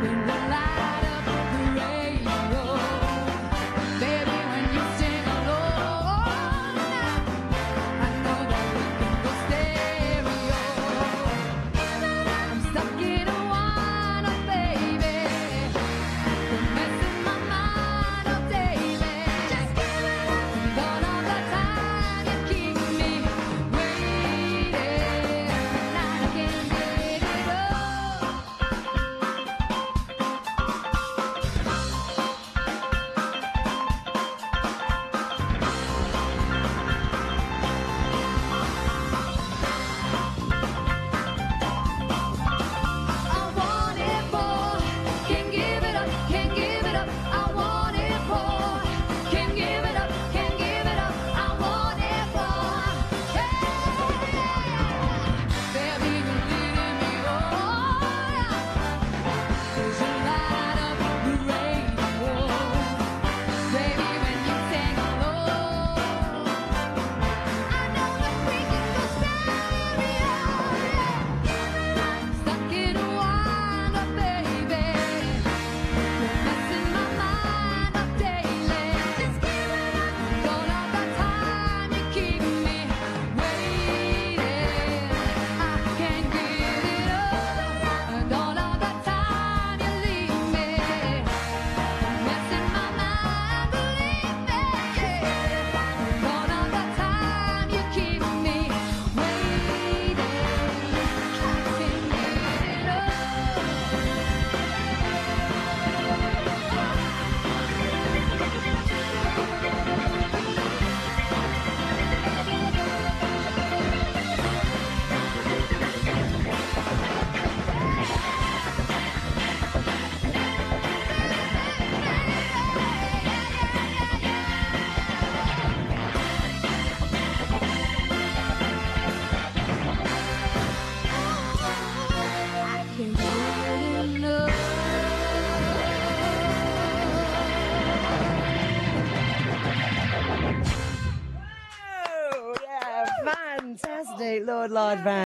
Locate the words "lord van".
144.70-145.18